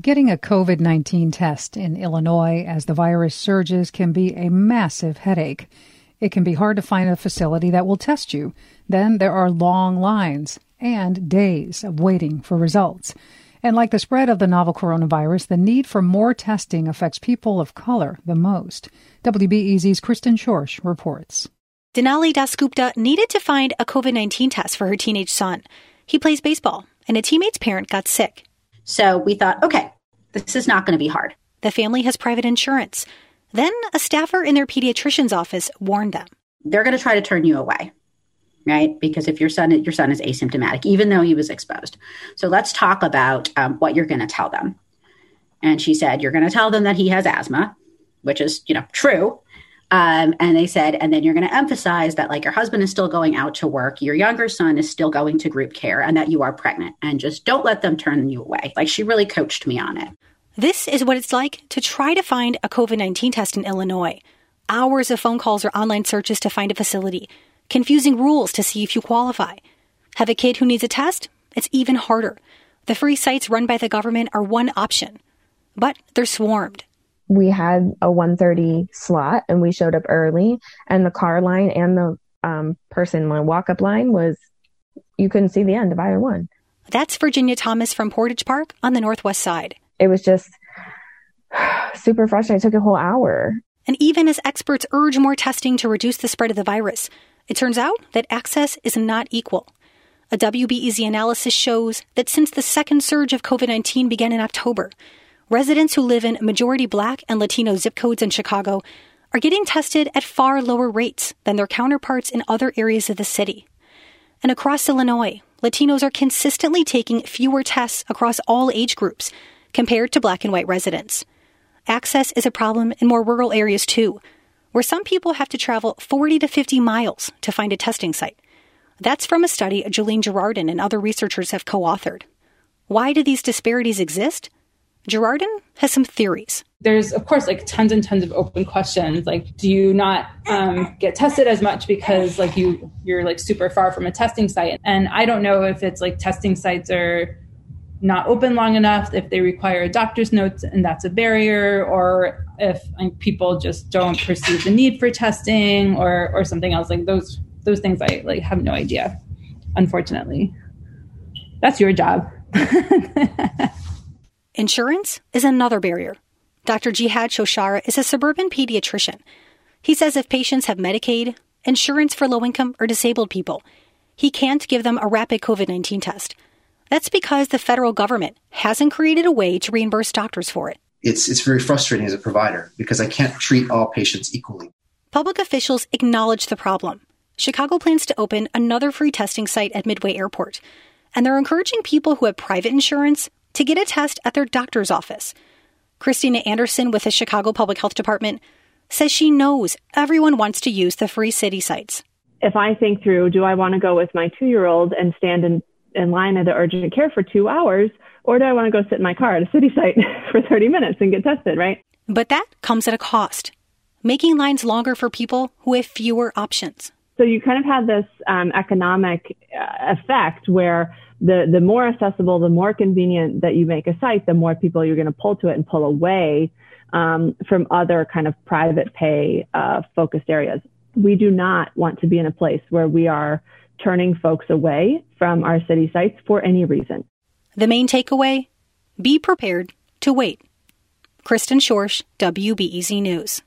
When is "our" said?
235.44-235.60